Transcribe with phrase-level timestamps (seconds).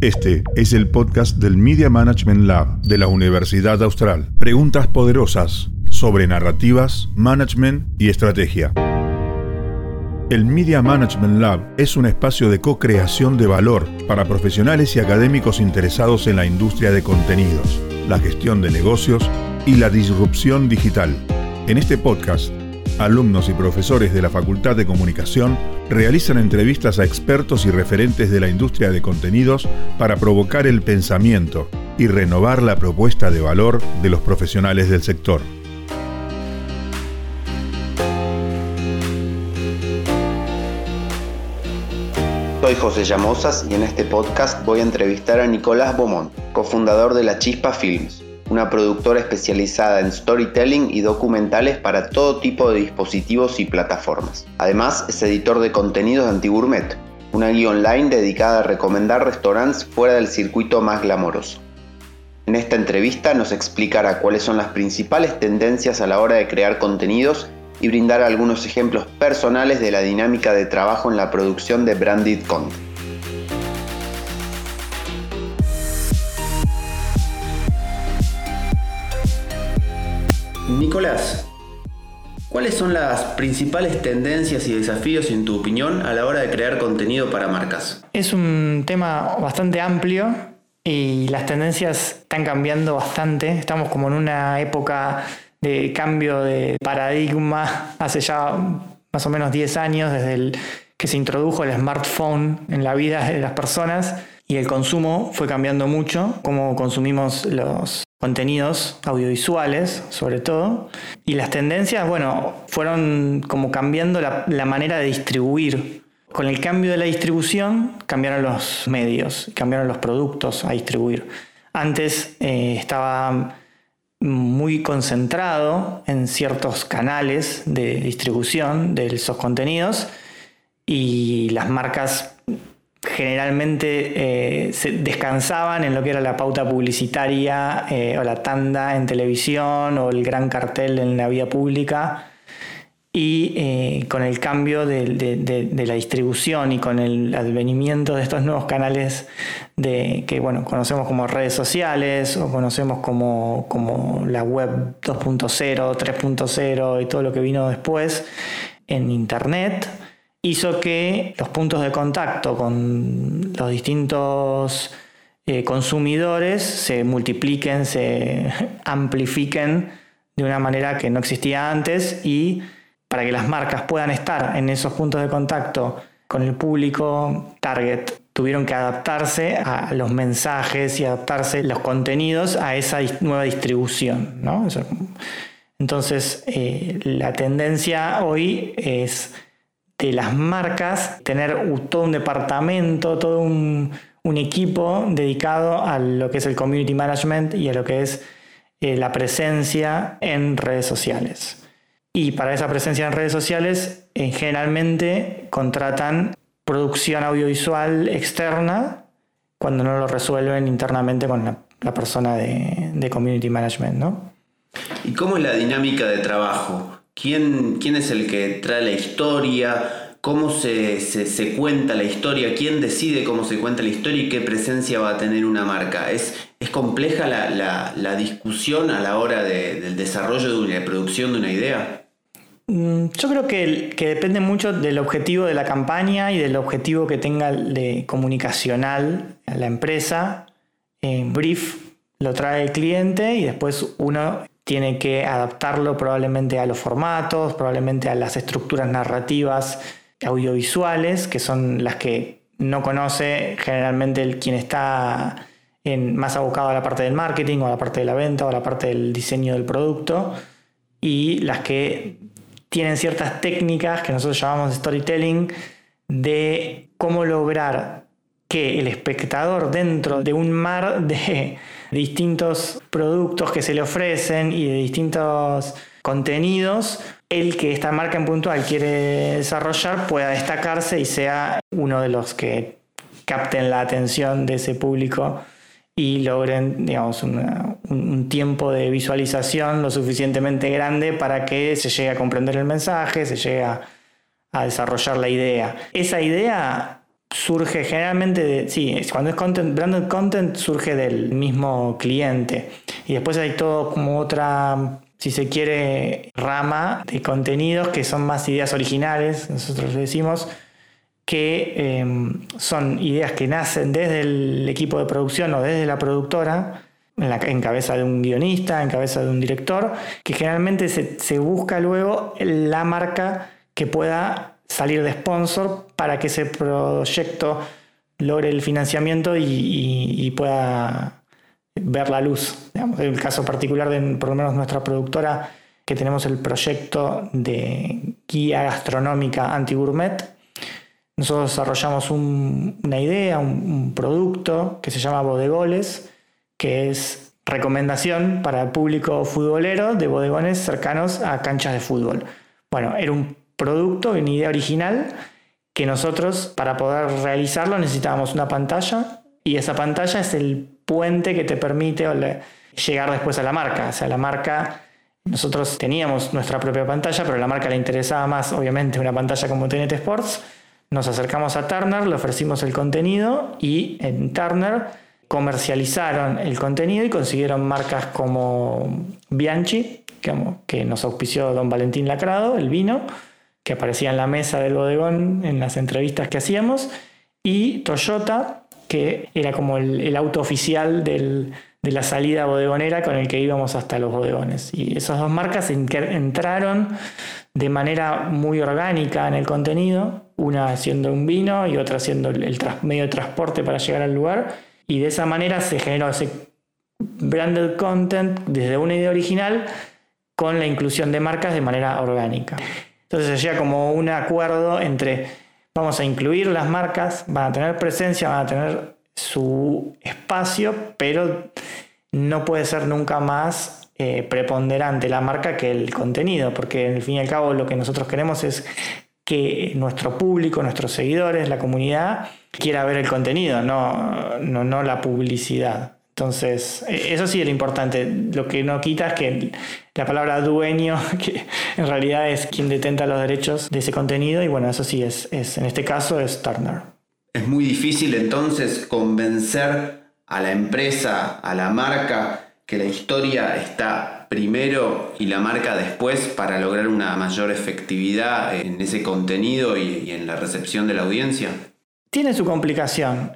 [0.00, 4.28] Este es el podcast del Media Management Lab de la Universidad Austral.
[4.38, 8.72] Preguntas poderosas sobre narrativas, management y estrategia.
[10.30, 15.60] El Media Management Lab es un espacio de co-creación de valor para profesionales y académicos
[15.60, 19.30] interesados en la industria de contenidos, la gestión de negocios
[19.66, 21.14] y la disrupción digital.
[21.66, 22.52] En este podcast,
[22.98, 25.58] alumnos y profesores de la Facultad de Comunicación
[25.90, 29.68] realizan entrevistas a expertos y referentes de la industria de contenidos
[29.98, 31.68] para provocar el pensamiento
[31.98, 35.40] y renovar la propuesta de valor de los profesionales del sector.
[42.60, 47.22] Soy José Llamosas y en este podcast voy a entrevistar a Nicolás Beaumont, cofundador de
[47.22, 53.58] La Chispa Films, una productora especializada en storytelling y documentales para todo tipo de dispositivos
[53.58, 54.46] y plataformas.
[54.58, 56.96] Además, es editor de contenidos de Antigourmet,
[57.32, 61.60] una guía online dedicada a recomendar restaurantes fuera del circuito más glamoroso.
[62.46, 66.78] En esta entrevista nos explicará cuáles son las principales tendencias a la hora de crear
[66.78, 67.48] contenidos
[67.80, 72.44] y brindar algunos ejemplos personales de la dinámica de trabajo en la producción de branded
[72.46, 72.93] content.
[80.68, 81.46] Nicolás,
[82.48, 86.78] ¿cuáles son las principales tendencias y desafíos en tu opinión a la hora de crear
[86.78, 88.02] contenido para marcas?
[88.14, 90.34] Es un tema bastante amplio
[90.82, 93.50] y las tendencias están cambiando bastante.
[93.50, 95.26] Estamos como en una época
[95.60, 98.56] de cambio de paradigma hace ya
[99.12, 100.58] más o menos 10 años desde el
[100.96, 104.16] que se introdujo el smartphone en la vida de las personas
[104.48, 110.88] y el consumo fue cambiando mucho, cómo consumimos los contenidos audiovisuales sobre todo
[111.26, 116.02] y las tendencias, bueno, fueron como cambiando la, manera de distribuir.
[116.32, 121.28] Con el cambio de la distribución cambiaron los medios, cambiaron los productos a distribuir.
[121.72, 123.56] Antes eh, estaba
[124.20, 130.08] muy concentrado en ciertos canales de distribución de esos contenidos
[130.86, 132.33] y las marcas
[133.04, 138.96] generalmente eh, se descansaban en lo que era la pauta publicitaria eh, o la tanda
[138.96, 142.30] en televisión o el gran cartel en la vía pública.
[143.16, 148.64] Y eh, con el cambio de, la distribución y con el advenimiento de estos nuevos
[148.64, 149.28] canales
[149.76, 157.02] de, que bueno, conocemos como redes sociales o conocemos como, como la web 2.0, 3.0
[157.02, 158.26] y todo lo que vino después
[158.88, 159.88] en Internet,
[160.44, 164.94] hizo que los puntos de contacto con los distintos
[165.46, 168.52] eh, consumidores se multipliquen, se
[168.84, 169.90] amplifiquen
[170.36, 172.62] de una manera que no existía antes y
[173.08, 178.10] para que las marcas puedan estar en esos puntos de contacto con el público target,
[178.34, 184.42] tuvieron que adaptarse a los mensajes y adaptarse los contenidos a esa nueva distribución.
[185.78, 189.34] Entonces, eh, la tendencia hoy es
[189.98, 191.56] de las marcas tener
[191.88, 193.92] todo un departamento, todo un,
[194.36, 198.24] equipo dedicado a lo que es el community management y a lo que es
[198.80, 201.62] eh, la presencia en redes sociales.
[202.14, 206.34] Y para esa presencia en redes sociales, eh, generalmente contratan
[206.64, 209.04] producción audiovisual externa
[209.58, 211.44] cuando no lo resuelven internamente con
[211.80, 214.32] la, persona de, community management, ¿no?
[215.04, 216.98] ¿Y cómo es la dinámica de trabajo?
[217.14, 220.16] ¿Quién, quién es el que trae la historia?
[220.20, 222.54] ¿Cómo se, se, cuenta la historia?
[222.54, 226.10] ¿Quién decide cómo se cuenta la historia y qué presencia va a tener una marca?
[226.10, 231.38] ¿Es, es compleja la, la, discusión a la hora del desarrollo de una producción de
[231.38, 232.04] una idea?
[232.66, 237.18] Mm, yo creo que, depende mucho del objetivo de la campaña y del objetivo que
[237.18, 240.46] tenga de comunicacional la empresa.
[241.02, 241.76] En brief
[242.18, 248.08] lo trae el cliente y después uno tiene que adaptarlo probablemente a los formatos, probablemente
[248.08, 249.80] a las estructuras narrativas
[250.24, 255.46] audiovisuales, que son las que no conoce generalmente el, quien está
[255.96, 258.48] más abocado a la parte del marketing o a la parte de la venta o
[258.48, 260.34] a la parte del diseño del producto
[261.00, 262.16] y las que
[262.70, 265.52] tienen ciertas técnicas que nosotros llamamos storytelling
[266.08, 268.06] de cómo lograr
[268.48, 271.58] que el espectador dentro de un mar de
[271.90, 278.24] distintos productos que se le ofrecen y de distintos contenidos, el que esta marca en
[278.24, 282.78] puntual quiere desarrollar pueda destacarse y sea uno de los que
[283.24, 285.40] capten la atención de ese público
[285.96, 292.14] y logren digamos, un, tiempo de visualización lo suficientemente grande para que se llegue a
[292.14, 293.80] comprender el mensaje, se llegue a,
[294.62, 295.74] desarrollar la idea.
[295.92, 302.70] Esa idea surge generalmente de, sí, cuando es content, branded content surge del mismo cliente.
[303.06, 308.48] Y después hay todo como otra, si se quiere, rama de contenidos que son más
[308.48, 310.48] ideas originales, nosotros decimos,
[311.24, 316.82] que em, son ideas que nacen desde el equipo de producción o desde la productora,
[317.16, 319.92] en, cabeza de un guionista, en cabeza de un director,
[320.24, 326.46] que generalmente se busca luego la marca que pueda salir de sponsor para que ese
[326.46, 327.60] proyecto
[328.18, 331.22] logre el financiamiento y, pueda
[331.74, 332.70] ver la luz.
[332.74, 335.50] En el caso particular de por lo menos nuestra productora,
[335.84, 340.34] que tenemos el proyecto de guía gastronómica anti-gourmet,
[341.16, 346.10] nosotros desarrollamos una idea, un, un, producto que se llama Bodegoles,
[346.56, 352.24] que es recomendación para el público futbolero de bodegones cercanos a canchas de fútbol.
[352.70, 355.14] Bueno, era un producto, una idea original,
[355.72, 361.44] que nosotros para poder realizarlo necesitábamos una pantalla y esa pantalla es el puente que
[361.44, 362.06] te permite
[362.86, 363.88] llegar después a la marca.
[363.88, 364.82] O sea, la marca,
[365.24, 369.48] nosotros teníamos nuestra propia pantalla, pero a la marca le interesaba más, obviamente, una pantalla
[369.48, 370.42] como TNT Sports.
[370.90, 377.10] Nos acercamos a Turner, le ofrecimos el contenido y en Turner comercializaron el contenido y
[377.10, 380.04] consiguieron marcas como Bianchi,
[380.66, 383.02] que, nos auspició don Valentín Lacrado, el vino,
[383.62, 386.90] que aparecía en la mesa del bodegón en las entrevistas que hacíamos,
[387.42, 388.63] y Toyota,
[388.94, 391.52] que era como el, auto oficial de
[391.82, 394.70] la salida bodegonera con el que íbamos hasta los bodegones.
[394.72, 396.90] Y esas dos marcas entraron
[397.52, 402.56] de manera muy orgánica en el contenido, una siendo un vino y otra siendo el,
[402.82, 404.54] medio de transporte para llegar al lugar,
[404.86, 406.28] y de esa manera se generó ese
[407.00, 409.66] branded content desde una idea original
[410.36, 412.58] con la inclusión de marcas de manera orgánica.
[413.02, 415.26] Entonces se como un acuerdo entre
[415.74, 421.50] vamos a incluir las marcas, van a tener presencia, van a tener su espacio, pero
[422.12, 427.16] no puede ser nunca más eh, preponderante la marca que el contenido, porque al fin
[427.16, 428.64] y al cabo lo que nosotros queremos es
[429.24, 435.00] que nuestro público, nuestros seguidores, la comunidad quiera ver el contenido, no, no, no la
[435.00, 435.96] publicidad.
[436.16, 438.06] Entonces, e, eso sí es lo importante.
[438.32, 439.52] Lo que no quita es que
[439.94, 441.44] la palabra dueño, que
[441.76, 445.28] en realidad es quien detenta los derechos de ese contenido, y bueno, eso sí es,
[445.32, 446.82] es en este caso es Turner.
[447.32, 454.28] Es muy difícil entonces convencer a la empresa, a la marca, que la historia está
[454.30, 460.26] primero y la marca después para lograr una mayor efectividad en ese contenido y en
[460.26, 461.50] la recepción de la audiencia.
[462.14, 463.32] Tiene su complicación.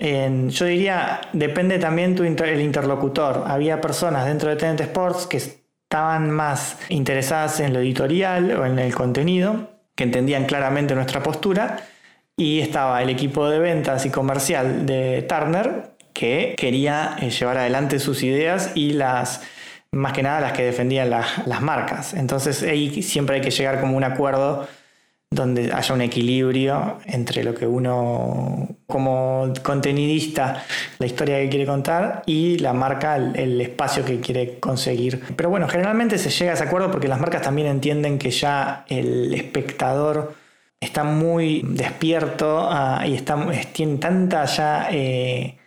[0.50, 3.42] yo diría, depende también tu el interlocutor.
[3.48, 8.78] Había personas dentro de Tenant Sports que estaban más interesadas en lo editorial o en
[8.78, 11.78] el contenido, que entendían claramente nuestra postura,
[12.36, 17.98] y estaba el equipo de ventas y comercial de Turner, que quería eh, llevar adelante
[17.98, 19.42] sus ideas y las,
[19.90, 22.14] más que nada las que defendían las marcas.
[22.14, 24.68] Entonces ahí siempre hay que llegar como un acuerdo
[25.30, 30.64] donde haya un equilibrio entre lo que uno como contenidista,
[30.98, 35.20] la historia que quiere contar y la marca, el, espacio que quiere conseguir.
[35.36, 38.84] Pero bueno, generalmente se llega a ese acuerdo porque las marcas también entienden que ya
[38.88, 40.34] el espectador
[40.80, 43.36] está muy despierto ah, y está,
[43.72, 44.88] tiene tanta ya...
[44.90, 45.58] Eh,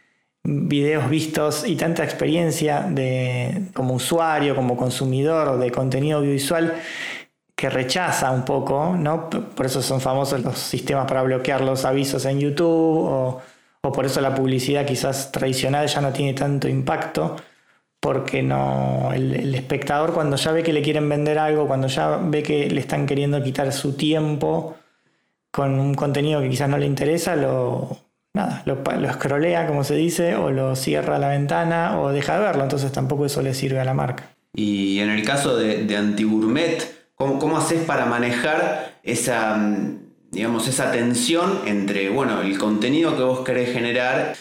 [0.44, 6.74] videos vistos y tanta experiencia de, como usuario, como consumidor de contenido audiovisual
[7.62, 9.30] que rechaza un poco, ¿no?
[9.30, 13.42] Por eso son famosos los sistemas para bloquear los avisos en YouTube o,
[13.84, 17.36] por eso la publicidad quizás tradicional ya no tiene tanto impacto
[18.00, 22.42] porque no el, espectador cuando ya ve que le quieren vender algo, cuando ya ve
[22.42, 24.76] que le están queriendo quitar su tiempo
[25.52, 27.96] con un contenido que quizás no le interesa, lo
[28.34, 32.64] nada, lo escrolea como se dice, o lo cierra la ventana o deja de verlo,
[32.64, 34.32] entonces tampoco eso le sirve a la marca.
[34.56, 37.01] Y en el caso de, de Antigourmet,
[37.40, 40.00] ¿Cómo, haces para manejar esa, mm,
[40.32, 44.34] digamos, esa tensión entre, bueno, el contenido que vos querés generar?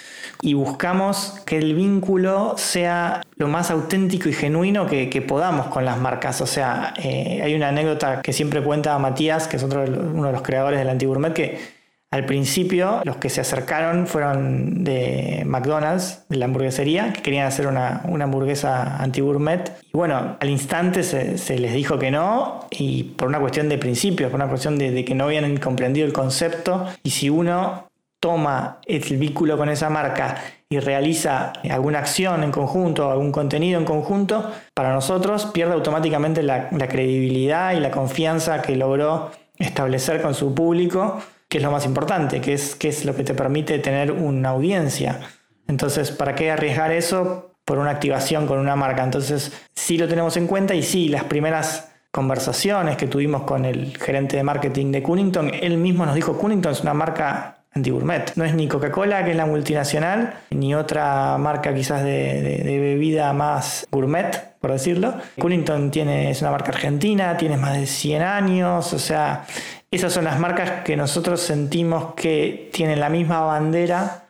[0.43, 5.99] Y buscamos que el vínculo sea lo más auténtico y genuino que, podamos con las
[5.99, 6.41] marcas.
[6.41, 10.33] O sea, eh, hay una anécdota que siempre cuenta Matías, que es otro, uno de
[10.33, 11.80] los creadores del Antigourmet, que
[12.13, 17.69] al principio, los que se acercaron fueron de McDonald's, de la hamburguesería, que querían hacer
[17.69, 19.71] una, hamburguesa anti-gourmet.
[19.93, 24.29] Y bueno, al instante se, les dijo que no, y por una cuestión de principios,
[24.31, 26.85] por una cuestión de, que no habían comprendido el concepto.
[27.05, 27.89] Y si uno
[28.19, 30.37] toma el vínculo con esa marca
[30.69, 36.89] y realiza alguna acción en conjunto, algún contenido en conjunto, para nosotros pierde automáticamente la
[36.89, 42.41] credibilidad y la confianza que logró establecer con su público que es lo más importante,
[42.41, 45.21] que es, que es lo que te permite tener una audiencia.
[45.67, 49.03] Entonces, ¿para qué arriesgar eso por una activación con una marca?
[49.03, 53.97] Entonces, sí lo tenemos en cuenta y sí, las primeras conversaciones que tuvimos con el
[53.99, 58.33] gerente de marketing de Cunnington, él mismo nos dijo, Cunnington es una marca anti-gourmet.
[58.37, 63.89] No es ni Coca-Cola, que es la multinacional, ni otra marca quizás de, bebida más
[63.91, 65.15] gourmet, por decirlo.
[65.39, 69.47] Cunnington tiene, es una marca argentina, tiene más de 100 años, o sea,
[69.91, 74.25] esas son las marcas que nosotros sentimos que tienen la misma bandera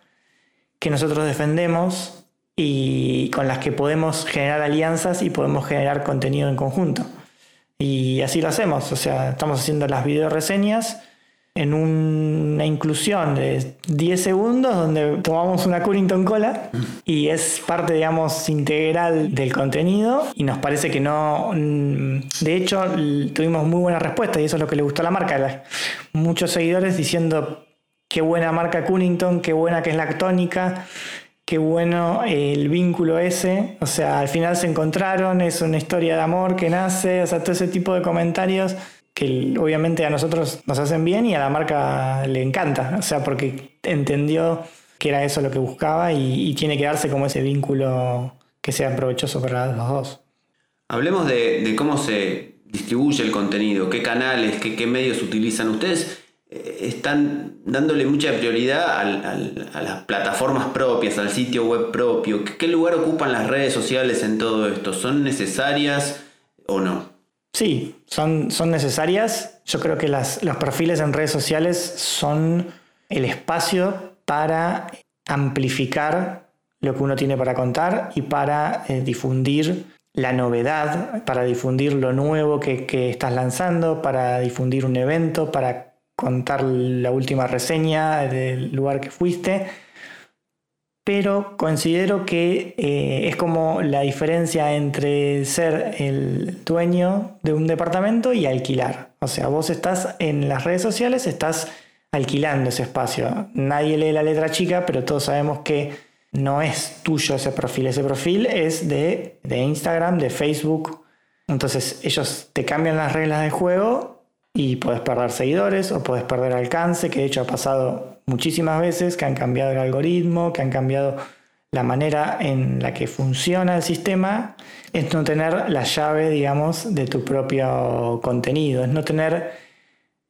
[0.78, 2.24] que nosotros defendemos
[2.56, 7.04] y con las que podemos generar alianzas y podemos generar contenido en conjunto.
[7.78, 11.02] Y así lo hacemos, o sea, estamos haciendo las video reseñas
[11.60, 16.70] en una inclusión de 10 segundos donde tomamos una Cunnington Cola
[17.04, 21.50] y es parte, digamos, integral del contenido y nos parece que no...
[21.52, 22.82] Mm, de hecho,
[23.34, 25.64] tuvimos muy buena respuesta y eso es lo que le gustó a la marca.
[26.14, 27.66] Muchos seguidores diciendo
[28.08, 30.86] qué buena marca Cunnington, qué buena que es la tónica,
[31.44, 33.76] qué bueno el vínculo ese.
[33.80, 37.40] O sea, al final se encontraron, es una historia de amor que nace, o sea,
[37.40, 38.76] todo ese tipo de comentarios
[39.14, 43.22] que obviamente a nosotros nos hacen bien y a la marca le encanta, o sea,
[43.22, 44.64] porque entendió
[45.00, 48.94] que era eso lo que buscaba y, tiene que darse como ese vínculo que sea
[48.94, 50.20] provechoso para los dos.
[50.88, 56.22] Hablemos de, cómo se distribuye el contenido, qué canales, qué, medios utilizan ustedes.
[56.50, 62.44] Eh, están dándole mucha prioridad a las plataformas propias, al sitio web propio.
[62.44, 64.92] ¿Qué lugar ocupan las redes sociales en todo esto?
[64.92, 66.24] ¿Son necesarias
[66.66, 67.09] o no?
[67.52, 69.60] Sí, son, son necesarias.
[69.64, 72.68] Yo creo que los perfiles en redes sociales son
[73.08, 74.86] el espacio para
[75.26, 81.92] amplificar lo que uno tiene para contar y para eh, difundir la novedad, para difundir
[81.92, 88.22] lo nuevo que, que, estás lanzando, para difundir un evento, para contar la última reseña
[88.22, 89.66] del lugar que fuiste
[91.04, 98.32] pero considero que eh, es como la diferencia entre ser el dueño de un departamento
[98.32, 99.10] y alquilar.
[99.20, 101.68] O sea, vos estás en las redes sociales, estás
[102.12, 103.48] alquilando ese espacio.
[103.54, 105.94] Nadie lee la letra chica, pero todos sabemos que
[106.32, 107.86] no es tuyo ese perfil.
[107.86, 111.04] Ese perfil es de, de Instagram, de Facebook.
[111.48, 116.52] Entonces ellos te cambian las reglas de juego y puedes perder seguidores o puedes perder
[116.52, 120.70] alcance, que de hecho ha pasado muchísimas veces, que han cambiado el algoritmo, que han
[120.70, 121.16] cambiado
[121.72, 124.56] la manera en la que funciona el sistema,
[124.92, 129.52] es no tener la llave, digamos, de tu propio contenido, es no tener,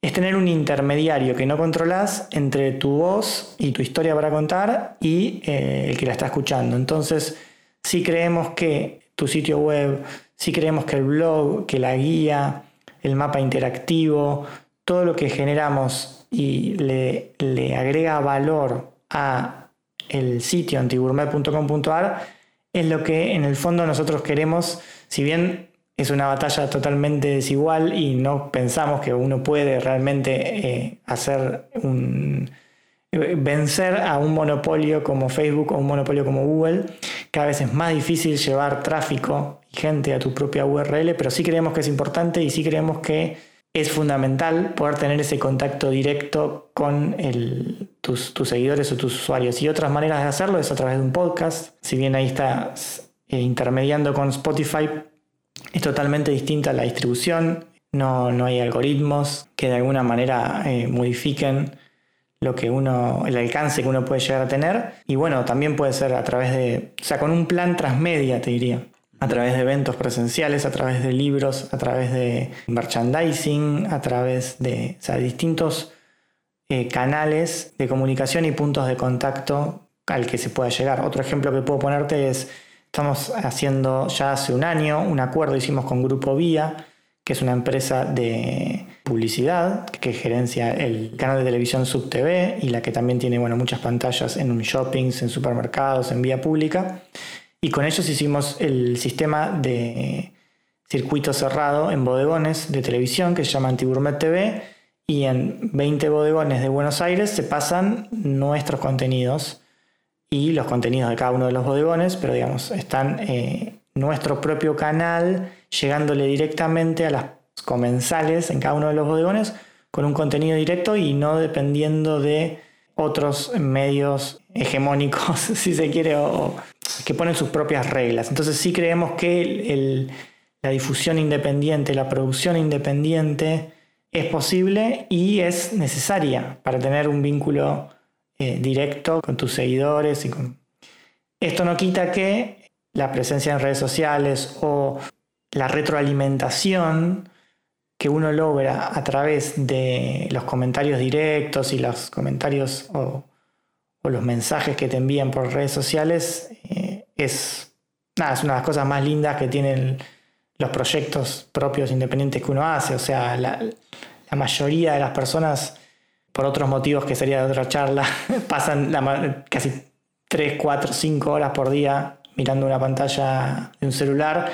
[0.01, 4.97] es tener un intermediario que no controlas entre tu voz y tu historia para contar
[4.99, 6.75] y eh, el que la está escuchando.
[6.75, 7.37] Entonces,
[7.83, 10.03] si creemos que tu sitio web,
[10.35, 12.63] si creemos que el blog, que la guía,
[13.01, 14.45] el mapa interactivo,
[14.85, 19.67] todo lo que generamos y le, le agrega valor a
[20.09, 22.21] el sitio antigourmet.com.ar
[22.73, 27.93] es lo que en el fondo nosotros queremos, si bien es una batalla totalmente desigual
[27.93, 32.49] y no pensamos que uno puede realmente eh, hacer un
[33.11, 36.85] vencer a un monopolio como Facebook o un monopolio como Google.
[37.29, 41.43] Cada vez es más difícil llevar tráfico y gente a tu propia URL, pero sí
[41.43, 43.37] creemos que es importante y sí creemos que
[43.73, 47.15] es fundamental poder tener ese contacto directo con
[48.01, 49.61] tus, seguidores o tus usuarios.
[49.61, 51.75] Y otras maneras de hacerlo es a través de un podcast.
[51.81, 54.89] Si bien ahí estás eh, intermediando con Spotify,
[55.71, 57.65] es totalmente distinta la distribución.
[57.93, 61.77] No, no hay algoritmos que de alguna manera eh, modifiquen
[62.41, 64.93] lo que uno, el alcance que uno puede llegar a tener.
[65.07, 68.49] Y bueno, también puede ser a través de, o sea, con un plan transmedia, te
[68.49, 68.85] diría.
[69.21, 74.57] A través de eventos presenciales, a través de libros, a través de merchandising, a través
[74.57, 75.93] de distintos
[76.69, 81.01] eh, canales de comunicación y puntos de contacto al que se pueda llegar.
[81.01, 82.49] Otro ejemplo que puedo ponerte es,
[82.85, 86.87] estamos haciendo ya hace un año un acuerdo, hicimos con Grupo Vía,
[87.23, 92.81] que es una empresa de publicidad que gerencia el canal de televisión SubTV y la
[92.81, 97.03] que también tiene bueno, muchas pantallas en shoppings, en supermercados, en vía pública.
[97.61, 100.33] Y con ellos hicimos el sistema de
[100.89, 104.63] circuito cerrado en bodegones de televisión que se llama Antigourmet TV
[105.05, 109.61] y en 20 bodegones de Buenos Aires se pasan nuestros contenidos
[110.31, 114.75] y los contenidos de cada uno de los bodegones, pero digamos, están eh, nuestro propio
[114.75, 117.25] canal llegándole directamente a las
[117.63, 119.53] comensales en cada uno de los bodegones
[119.91, 122.59] con un contenido directo y no dependiendo de
[122.95, 126.55] otros medios hegemónicos, si se quiere, o,
[127.05, 128.29] que ponen sus propias reglas.
[128.29, 130.07] Entonces sí creemos que
[130.61, 133.73] la difusión independiente, la producción independiente,
[134.11, 137.89] es posible y es necesaria para tener un vínculo
[138.37, 140.25] eh, directo con tus seguidores.
[140.25, 140.59] Y con...
[141.39, 144.99] Esto no quita que la presencia en redes sociales o
[145.51, 147.29] la retroalimentación
[147.97, 152.89] que uno logra a través de los comentarios directos y los comentarios
[154.03, 157.73] los mensajes que te envían por redes sociales eh, es,
[158.17, 159.97] nada, es una de las cosas más lindas que tienen
[160.57, 162.95] los proyectos propios independientes que uno hace.
[162.95, 163.59] O sea, la,
[164.35, 165.77] mayoría de las personas,
[166.31, 168.05] por otros motivos que sería de otra charla,
[168.47, 169.83] pasan casi
[170.29, 174.51] 3, 4, 5 horas por día mirando una pantalla de un celular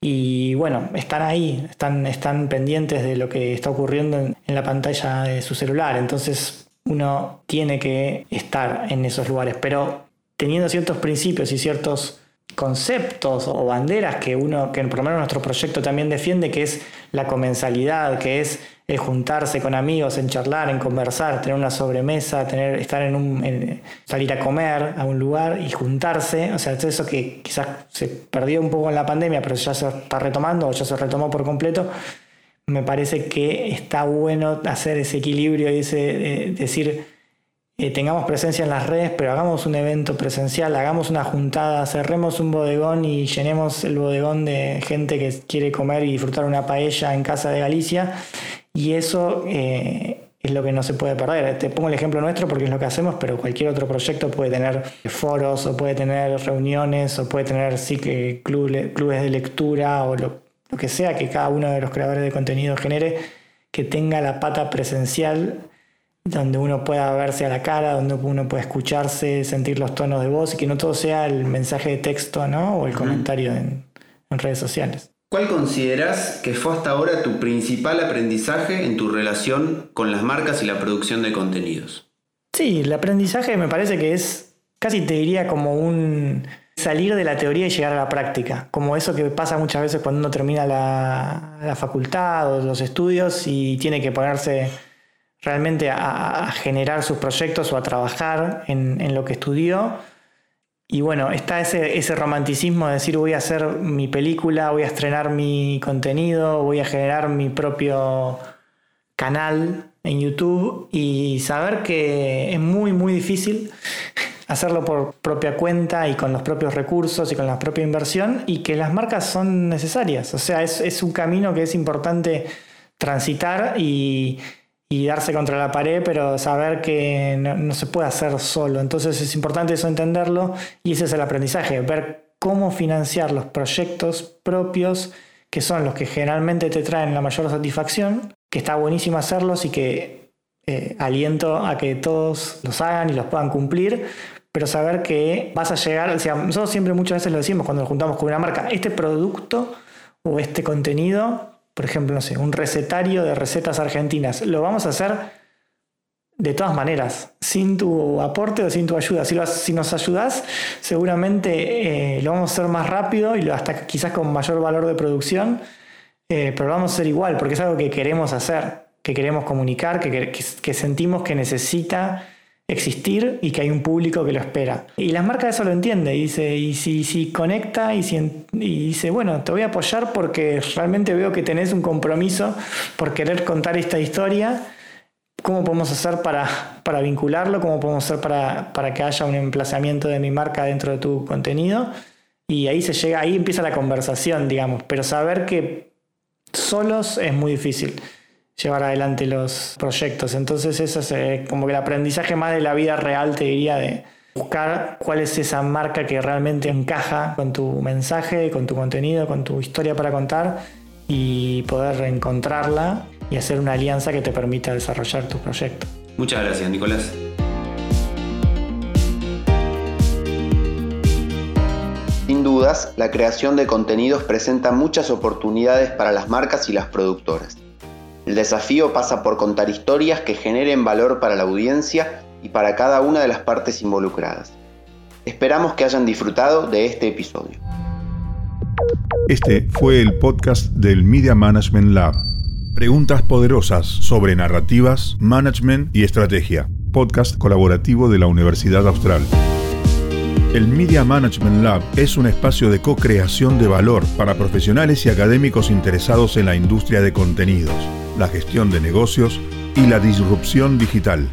[0.00, 5.22] y bueno, están ahí, están, están pendientes de lo que está ocurriendo en, la pantalla
[5.22, 5.96] de su celular.
[5.96, 12.20] Entonces uno tiene que estar en esos lugares, pero teniendo ciertos principios y ciertos
[12.54, 16.82] conceptos o banderas que uno, que por lo menos nuestro proyecto también defiende, que es
[17.12, 22.46] la comensalidad, que es el juntarse con amigos, en charlar, en conversar, tener una sobremesa,
[22.46, 27.04] tener, estar en un, salir a comer a un lugar y juntarse, o sea, eso
[27.04, 30.72] que quizás se perdió un poco en la pandemia, pero ya se está retomando o
[30.72, 31.90] ya se retomó por completo,
[32.66, 37.06] me parece que está bueno hacer ese equilibrio y ese, decir,
[37.78, 42.40] eh, tengamos presencia en las redes, pero hagamos un evento presencial, hagamos una juntada, cerremos
[42.40, 47.14] un bodegón y llenemos el bodegón de gente que quiere comer y disfrutar una paella
[47.14, 48.14] en casa de Galicia.
[48.72, 51.58] Y eso eh, es lo que no se puede perder.
[51.58, 54.50] Te pongo el ejemplo nuestro porque es lo que hacemos, pero cualquier otro proyecto puede
[54.50, 60.16] tener foros o puede tener reuniones o puede tener sí, que clubes, de lectura o
[60.16, 63.18] lo, lo que sea que cada uno de los creadores de contenido genere,
[63.70, 65.60] que tenga la pata presencial
[66.30, 70.28] donde uno pueda verse a la cara, donde uno pueda escucharse, sentir los tonos de
[70.28, 72.78] voz y que no todo sea el mensaje de texto ¿no?
[72.78, 73.84] o el comentario en,
[74.30, 75.12] redes sociales.
[75.30, 80.62] ¿Cuál consideras que fue hasta ahora tu principal aprendizaje en tu relación con las marcas
[80.62, 82.10] y la producción de contenidos?
[82.52, 86.46] Sí, el aprendizaje me parece que es, casi te diría como un
[86.76, 90.02] salir de la teoría y llegar a la práctica, como eso que pasa muchas veces
[90.02, 94.70] cuando uno termina la, facultad o los estudios y tiene que ponerse
[95.42, 99.94] realmente a, generar sus proyectos o a trabajar en, lo que estudió.
[100.88, 104.86] Y bueno, está ese, ese, romanticismo de decir voy a hacer mi película, voy a
[104.86, 108.38] estrenar mi contenido, voy a generar mi propio
[109.16, 113.72] canal en YouTube y saber que es muy, muy difícil
[114.46, 118.58] hacerlo por propia cuenta y con los propios recursos y con la propia inversión y
[118.58, 120.32] que las marcas son necesarias.
[120.34, 122.46] O sea, es, un camino que es importante
[122.98, 124.38] transitar y,
[124.88, 128.80] y darse contra la pared, pero saber que no, se puede hacer solo.
[128.80, 130.54] Entonces es importante eso entenderlo
[130.84, 135.12] y ese es el aprendizaje, ver cómo financiar los proyectos propios
[135.50, 139.70] que son los que generalmente te traen la mayor satisfacción, que está buenísimo hacerlos y
[139.70, 140.32] que
[140.66, 144.06] eh, aliento a que todos los hagan y los puedan cumplir,
[144.56, 147.82] pero saber que vas a llegar, o sea, nosotros siempre muchas veces lo decimos cuando
[147.82, 149.74] nos juntamos con una marca, este producto
[150.22, 154.40] o este contenido por ejemplo, no sé, un recetario de recetas argentinas.
[154.40, 155.12] Lo vamos a hacer
[156.38, 159.26] de todas maneras, sin tu aporte o sin tu ayuda.
[159.26, 160.42] Si, nos ayudas,
[160.80, 164.94] seguramente eh, lo vamos a hacer más rápido y hasta quizás con mayor valor de
[164.94, 165.60] producción,
[166.30, 169.44] eh, pero lo vamos a hacer igual, porque es algo que queremos hacer, que queremos
[169.44, 172.26] comunicar, que sentimos que necesita
[172.68, 174.86] existir y que hay un público que lo espera.
[174.96, 178.02] Y las marcas eso lo entiende y dice, y si, si conecta y,
[178.52, 182.56] dice, bueno, te voy a apoyar porque realmente veo que tenés un compromiso
[182.96, 184.66] por querer contar esta historia.
[185.42, 187.60] ¿Cómo podemos hacer para, para vincularlo?
[187.60, 191.24] ¿Cómo podemos hacer para, para que haya un emplazamiento de mi marca dentro de tu
[191.24, 191.92] contenido?
[192.48, 194.82] Y ahí se llega, ahí empieza la conversación, digamos.
[194.84, 195.92] Pero saber que
[196.52, 197.94] solos es muy difícil
[198.62, 200.34] llevar adelante los proyectos.
[200.34, 203.76] Entonces eso es eh, como que el aprendizaje más de la vida real, te diría,
[203.76, 209.26] de buscar cuál es esa marca que realmente encaja con tu mensaje, con tu contenido,
[209.26, 210.64] con tu historia para contar
[211.06, 215.86] y poder reencontrarla y hacer una alianza que te permita desarrollar tu proyecto.
[216.16, 217.12] Muchas gracias, Nicolás.
[222.26, 227.56] Sin dudas, la creación de contenidos presenta muchas oportunidades para las marcas y las productoras.
[228.26, 233.00] El desafío pasa por contar historias que generen valor para la audiencia y para cada
[233.00, 234.52] una de las partes involucradas.
[235.24, 237.56] Esperamos que hayan disfrutado de este episodio.
[239.28, 242.14] Este fue el podcast del Media Management Lab.
[242.74, 246.68] Preguntas poderosas sobre narrativas, management y estrategia.
[246.92, 249.22] Podcast colaborativo de la Universidad Austral.
[250.52, 255.70] El Media Management Lab es un espacio de co-creación de valor para profesionales y académicos
[255.70, 257.72] interesados en la industria de contenidos
[258.18, 259.40] la gestión de negocios
[259.74, 261.28] y la disrupción digital.